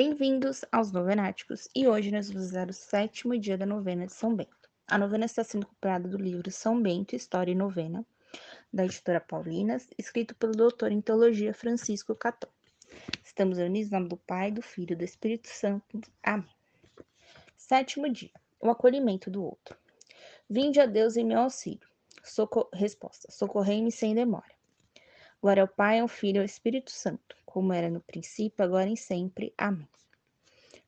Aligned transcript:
Bem-vindos 0.00 0.64
aos 0.70 0.92
Novenáticos 0.92 1.68
e 1.74 1.88
hoje 1.88 2.12
nós 2.12 2.28
vamos 2.28 2.50
usar 2.50 2.70
o 2.70 2.72
sétimo 2.72 3.36
dia 3.36 3.58
da 3.58 3.66
novena 3.66 4.06
de 4.06 4.12
São 4.12 4.32
Bento. 4.32 4.70
A 4.86 4.96
novena 4.96 5.24
está 5.24 5.42
sendo 5.42 5.66
comprada 5.66 6.08
do 6.08 6.16
livro 6.16 6.52
São 6.52 6.80
Bento, 6.80 7.16
História 7.16 7.50
e 7.50 7.54
Novena, 7.56 8.06
da 8.72 8.84
editora 8.84 9.20
Paulinas, 9.20 9.88
escrito 9.98 10.36
pelo 10.36 10.52
doutor 10.52 10.92
em 10.92 11.00
teologia 11.00 11.52
Francisco 11.52 12.14
Catão. 12.14 12.48
Estamos 13.24 13.58
unidos 13.58 13.90
em 13.90 13.94
nome 13.96 14.08
do 14.08 14.16
Pai, 14.18 14.52
do 14.52 14.62
Filho 14.62 14.92
e 14.92 14.96
do 14.96 15.02
Espírito 15.02 15.48
Santo. 15.48 16.00
Amém. 16.22 16.54
Sétimo 17.56 18.08
dia, 18.08 18.30
o 18.60 18.70
acolhimento 18.70 19.28
do 19.28 19.42
outro. 19.42 19.76
Vinde 20.48 20.78
a 20.78 20.86
Deus 20.86 21.16
em 21.16 21.24
meu 21.24 21.40
auxílio. 21.40 21.88
Socor... 22.22 22.68
Resposta: 22.72 23.32
Socorrei-me 23.32 23.90
sem 23.90 24.14
demora. 24.14 24.54
Glória 25.42 25.64
ao 25.64 25.68
Pai, 25.68 25.98
ao 25.98 26.06
Filho 26.06 26.36
e 26.36 26.38
ao 26.38 26.44
Espírito 26.44 26.92
Santo, 26.92 27.36
como 27.58 27.72
era 27.72 27.90
no 27.90 28.00
princípio, 28.00 28.64
agora 28.64 28.88
e 28.88 28.96
sempre. 28.96 29.52
Amém. 29.58 29.88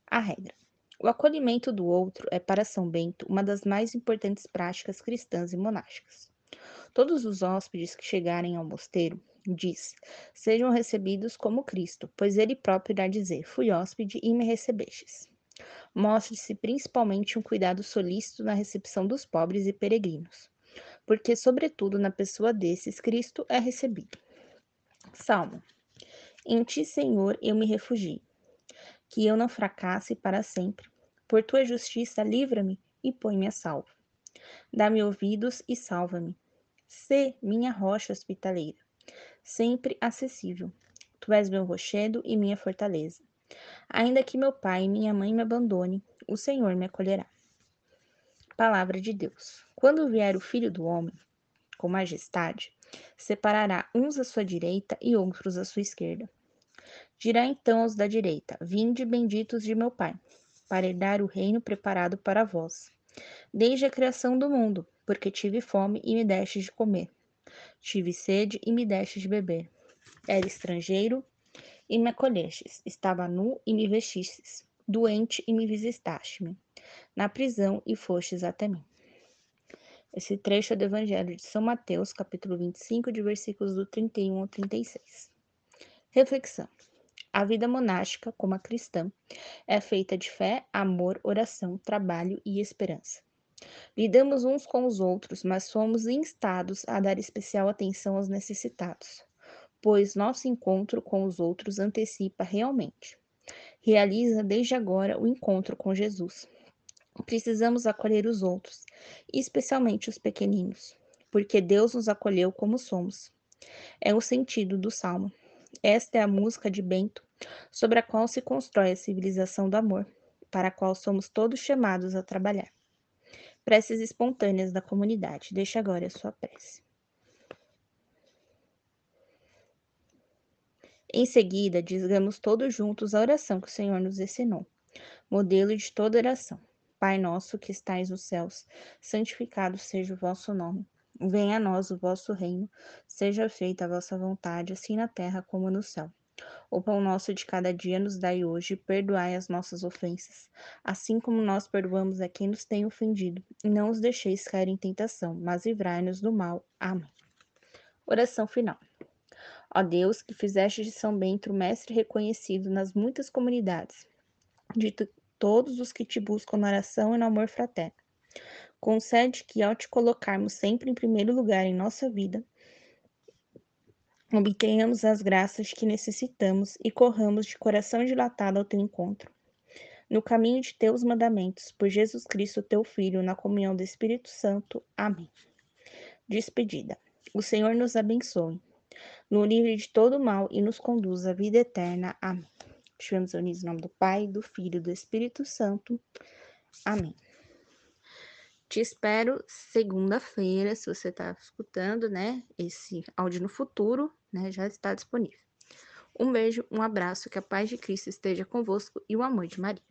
A 0.07 0.21
regra. 0.21 0.55
O 1.03 1.09
acolhimento 1.09 1.73
do 1.73 1.85
outro 1.85 2.29
é 2.31 2.39
para 2.39 2.65
São 2.65 2.89
Bento 2.89 3.27
uma 3.29 3.43
das 3.43 3.63
mais 3.63 3.93
importantes 3.93 4.47
práticas 4.47 5.03
cristãs 5.03 5.53
e 5.53 5.57
monásticas. 5.57 6.31
Todos 6.95 7.25
os 7.25 7.43
hóspedes 7.43 7.97
que 7.97 8.05
chegarem 8.05 8.55
ao 8.55 8.65
mosteiro, 8.65 9.21
diz, 9.45 9.97
sejam 10.33 10.71
recebidos 10.71 11.37
como 11.37 11.65
Cristo, 11.65 12.09
pois 12.17 12.39
ele 12.39 12.55
próprio 12.55 12.95
irá 12.95 13.09
dizer: 13.09 13.43
Fui 13.43 13.73
hóspede 13.73 14.21
e 14.23 14.33
me 14.33 14.45
recebestes. 14.45 15.29
Mostre-se 15.93 16.55
principalmente 16.55 17.37
um 17.37 17.43
cuidado 17.43 17.83
solícito 17.83 18.45
na 18.45 18.55
recepção 18.55 19.05
dos 19.05 19.25
pobres 19.25 19.67
e 19.67 19.73
peregrinos, 19.73 20.49
porque, 21.05 21.35
sobretudo, 21.35 21.99
na 21.99 22.13
pessoa 22.13 22.53
desses, 22.53 23.01
Cristo 23.01 23.45
é 23.49 23.59
recebido. 23.59 24.17
Salmo. 25.13 25.61
Em 26.47 26.65
ti, 26.65 26.85
Senhor, 26.85 27.39
eu 27.43 27.55
me 27.55 27.67
refugio. 27.67 28.21
Que 29.09 29.27
eu 29.27 29.37
não 29.37 29.49
fracasse 29.49 30.15
para 30.15 30.43
sempre. 30.43 30.89
Por 31.29 31.43
tua 31.43 31.65
justiça, 31.65 32.23
livra-me 32.23 32.81
e 33.05 33.13
põe-me 33.13 33.47
a 33.47 33.51
salvo. 33.51 33.89
Dá-me 34.73 35.03
ouvidos 35.03 35.63
e 35.69 35.77
salva-me. 35.77 36.37
Sê 36.87 37.37
minha 37.43 37.71
rocha 37.71 38.13
hospitaleira, 38.13 38.79
sempre 39.45 39.97
acessível. 40.01 40.73
Tu 41.21 41.33
és 41.33 41.49
meu 41.49 41.65
rochedo 41.65 42.23
e 42.25 42.37
minha 42.37 42.57
fortaleza. 42.57 43.23
Ainda 43.89 44.25
que 44.25 44.39
meu 44.39 44.53
pai 44.53 44.85
e 44.85 44.89
minha 44.89 45.13
mãe 45.13 45.35
me 45.35 45.43
abandone, 45.43 46.03
o 46.27 46.37
Senhor 46.37 46.75
me 46.75 46.87
acolherá. 46.87 47.27
Palavra 48.57 49.01
de 49.01 49.13
Deus. 49.13 49.65
Quando 49.75 50.09
vier 50.09 50.37
o 50.37 50.41
Filho 50.41 50.71
do 50.71 50.85
Homem, 50.85 51.15
com 51.79 51.89
majestade, 51.89 52.73
separará 53.17 53.89
uns 53.95 54.19
à 54.19 54.25
sua 54.25 54.45
direita 54.45 54.97
e 55.01 55.17
outros 55.17 55.57
à 55.57 55.65
sua 55.65 55.83
esquerda. 55.83 56.29
Dirá 57.19 57.45
então 57.45 57.83
aos 57.83 57.95
da 57.95 58.07
direita: 58.07 58.57
Vinde, 58.61 59.05
benditos 59.05 59.63
de 59.63 59.75
meu 59.75 59.91
Pai, 59.91 60.15
para 60.69 60.87
herdar 60.87 61.21
o 61.21 61.27
reino 61.27 61.61
preparado 61.61 62.17
para 62.17 62.45
vós. 62.45 62.91
Desde 63.53 63.85
a 63.85 63.91
criação 63.91 64.39
do 64.39 64.49
mundo, 64.49 64.87
porque 65.05 65.31
tive 65.31 65.61
fome 65.61 66.01
e 66.05 66.15
me 66.15 66.25
deste 66.25 66.61
de 66.61 66.71
comer. 66.73 67.11
Tive 67.81 68.13
sede 68.13 68.61
e 68.65 68.73
me 68.73 68.87
deste 68.87 69.21
de 69.21 69.29
beber. 69.29 69.69
Era 70.29 70.47
estrangeiro 70.47 71.25
e 71.89 71.99
me 71.99 72.11
acolhestes. 72.11 72.81
Estava 72.87 73.27
nu 73.27 73.61
e 73.67 73.75
me 73.75 73.89
vestistes. 73.89 74.65
Doente 74.87 75.43
e 75.47 75.53
me 75.53 75.67
visitaste-me. 75.67 76.57
Na 77.15 77.29
prisão 77.29 77.83
e 77.87 77.97
fostes 77.97 78.43
até 78.45 78.69
mim. 78.69 78.85
Esse 80.13 80.37
trecho 80.37 80.73
é 80.73 80.77
do 80.77 80.85
Evangelho 80.85 81.37
de 81.37 81.43
São 81.43 81.63
Mateus, 81.63 82.13
capítulo 82.13 82.59
25, 82.59 83.13
de 83.13 83.23
versículos 83.23 83.77
do 83.77 83.87
31 83.87 84.41
ao 84.41 84.49
36. 84.49 85.31
Reflexão. 86.11 86.69
A 87.33 87.45
vida 87.45 87.69
monástica, 87.69 88.33
como 88.33 88.55
a 88.55 88.59
cristã, 88.59 89.13
é 89.69 89.81
feita 89.81 90.19
de 90.19 90.29
fé, 90.29 90.65
amor, 90.73 91.21
oração, 91.23 91.79
trabalho 91.79 92.43
e 92.45 92.61
esperança. 92.61 93.23
Lidamos 93.97 94.45
uns 94.45 94.67
com 94.67 94.85
os 94.85 94.99
outros, 94.99 95.45
mas 95.45 95.65
somos 95.65 96.09
instados 96.09 96.85
a 96.89 96.99
dar 96.99 97.17
especial 97.17 97.69
atenção 97.69 98.17
aos 98.17 98.29
necessitados, 98.29 99.25
pois 99.81 100.17
nosso 100.17 100.49
encontro 100.49 101.01
com 101.01 101.23
os 101.23 101.39
outros 101.39 101.79
antecipa 101.79 102.43
realmente. 102.43 103.17
Realiza 103.81 104.43
desde 104.43 104.75
agora 104.75 105.17
o 105.21 105.25
encontro 105.25 105.77
com 105.77 105.95
Jesus, 105.95 106.49
Precisamos 107.27 107.87
acolher 107.87 108.27
os 108.27 108.43
outros, 108.43 108.85
especialmente 109.33 110.09
os 110.09 110.19
pequeninos, 110.19 110.97
porque 111.31 111.61
Deus 111.61 111.95
nos 111.95 112.09
acolheu 112.09 112.51
como 112.53 112.79
somos. 112.79 113.33
É 114.01 114.15
o 114.15 114.21
sentido 114.21 114.79
do 114.79 114.91
salmo. 114.91 115.31
Esta 115.83 116.19
é 116.19 116.23
a 116.23 116.29
música 116.29 116.71
de 116.71 116.83
Bento, 116.83 117.23
sobre 117.71 117.99
a 117.99 118.03
qual 118.03 118.27
se 118.27 118.41
constrói 118.41 118.93
a 118.93 118.97
civilização 118.97 119.69
do 119.69 119.77
amor, 119.77 120.07
para 120.51 120.69
a 120.69 120.71
qual 120.71 120.95
somos 120.95 121.29
todos 121.29 121.61
chamados 121.61 122.15
a 122.15 122.23
trabalhar. 122.23 122.73
Preces 123.65 124.01
espontâneas 124.01 124.73
da 124.73 124.81
comunidade. 124.81 125.51
Deixa 125.53 125.79
agora 125.79 126.07
a 126.07 126.11
sua 126.11 126.33
prece. 126.33 126.83
Em 131.13 131.27
seguida, 131.27 131.83
digamos 131.83 132.39
todos 132.39 132.75
juntos 132.75 133.15
a 133.15 133.21
oração 133.21 133.61
que 133.61 133.69
o 133.69 133.71
Senhor 133.71 134.01
nos 134.01 134.21
ensinou, 134.21 134.67
modelo 135.29 135.77
de 135.77 135.93
toda 135.93 136.19
oração. 136.19 136.61
Pai 137.01 137.17
nosso 137.17 137.59
que 137.59 137.73
estais 137.73 138.11
nos 138.11 138.21
céus, 138.21 138.67
santificado 139.01 139.79
seja 139.79 140.13
o 140.13 140.17
vosso 140.19 140.53
nome. 140.53 140.87
Venha 141.19 141.57
a 141.57 141.61
nós 141.61 141.91
o 141.91 141.97
vosso 141.97 142.35
reino, 142.35 142.71
seja 143.09 143.49
feita 143.49 143.87
a 143.87 143.89
vossa 143.89 144.19
vontade, 144.19 144.75
assim 144.75 144.97
na 144.97 145.09
terra 145.09 145.43
como 145.43 145.71
no 145.71 145.83
céu. 145.83 146.13
O 146.71 146.83
pão 146.83 147.01
nosso 147.01 147.33
de 147.33 147.47
cada 147.47 147.73
dia 147.73 147.99
nos 147.99 148.19
dai 148.19 148.45
hoje, 148.45 148.77
perdoai 148.77 149.35
as 149.35 149.49
nossas 149.49 149.83
ofensas, 149.83 150.51
assim 150.85 151.19
como 151.19 151.41
nós 151.41 151.67
perdoamos 151.67 152.21
a 152.21 152.29
quem 152.29 152.49
nos 152.49 152.67
tem 152.67 152.85
ofendido. 152.85 153.43
Não 153.65 153.89
os 153.89 153.99
deixeis 153.99 154.45
cair 154.45 154.69
em 154.69 154.77
tentação, 154.77 155.35
mas 155.35 155.65
livrai-nos 155.65 156.21
do 156.21 156.31
mal. 156.31 156.63
Amém. 156.79 157.11
Oração 158.07 158.47
final. 158.47 158.79
Ó 159.75 159.83
Deus, 159.83 160.21
que 160.21 160.35
fizeste 160.35 160.85
de 160.85 160.91
São 160.91 161.19
Bento 161.19 161.51
mestre 161.51 161.95
reconhecido 161.95 162.69
nas 162.69 162.93
muitas 162.93 163.31
comunidades, 163.31 164.07
de 164.77 164.91
todos 165.41 165.81
os 165.81 165.91
que 165.91 166.05
te 166.05 166.21
buscam 166.21 166.59
na 166.59 166.69
oração 166.69 167.15
e 167.15 167.19
no 167.19 167.25
amor 167.25 167.49
fraterno. 167.49 167.95
Concede 168.79 169.43
que, 169.43 169.63
ao 169.63 169.75
te 169.75 169.89
colocarmos 169.89 170.53
sempre 170.53 170.91
em 170.91 170.95
primeiro 170.95 171.35
lugar 171.35 171.65
em 171.65 171.75
nossa 171.75 172.09
vida, 172.09 172.45
obtenhamos 174.33 175.05
as 175.05 175.21
graças 175.21 175.73
que 175.73 175.85
necessitamos 175.85 176.79
e 176.85 176.91
corramos 176.91 177.47
de 177.47 177.59
coração 177.59 178.05
dilatado 178.05 178.59
ao 178.59 178.65
teu 178.65 178.79
encontro. 178.79 179.33
No 180.09 180.21
caminho 180.21 180.61
de 180.61 180.75
teus 180.75 181.03
mandamentos, 181.03 181.73
por 181.73 181.89
Jesus 181.89 182.25
Cristo, 182.25 182.63
teu 182.63 182.85
Filho, 182.85 183.23
na 183.23 183.35
comunhão 183.35 183.75
do 183.75 183.83
Espírito 183.83 184.29
Santo. 184.29 184.83
Amém. 184.97 185.31
Despedida. 186.29 186.99
O 187.33 187.43
Senhor 187.43 187.75
nos 187.75 187.97
abençoe, 187.97 188.61
no 189.31 189.45
livre 189.45 189.77
de 189.77 189.89
todo 189.89 190.21
mal 190.21 190.49
e 190.51 190.61
nos 190.61 190.79
conduz 190.79 191.27
à 191.27 191.33
vida 191.33 191.59
eterna. 191.59 192.17
Amém. 192.21 192.47
Estivemos 193.01 193.33
unidos 193.33 193.63
em 193.63 193.67
nome 193.67 193.81
do 193.81 193.89
Pai, 193.89 194.27
do 194.27 194.43
Filho 194.43 194.77
e 194.77 194.81
do 194.81 194.91
Espírito 194.91 195.43
Santo. 195.47 195.99
Amém. 196.85 197.17
Te 198.69 198.79
espero 198.79 199.43
segunda-feira, 199.49 200.77
se 200.77 200.95
você 200.95 201.09
está 201.09 201.35
escutando, 201.41 202.11
né? 202.11 202.45
Esse 202.59 203.03
áudio 203.17 203.41
no 203.41 203.49
futuro, 203.49 204.13
né? 204.31 204.53
Já 204.53 204.67
está 204.67 204.95
disponível. 204.95 205.39
Um 206.19 206.31
beijo, 206.31 206.63
um 206.71 206.83
abraço, 206.83 207.31
que 207.31 207.39
a 207.39 207.43
paz 207.43 207.71
de 207.71 207.79
Cristo 207.79 208.09
esteja 208.09 208.45
convosco 208.45 209.03
e 209.09 209.17
o 209.17 209.23
amor 209.23 209.47
de 209.47 209.59
Maria. 209.59 209.90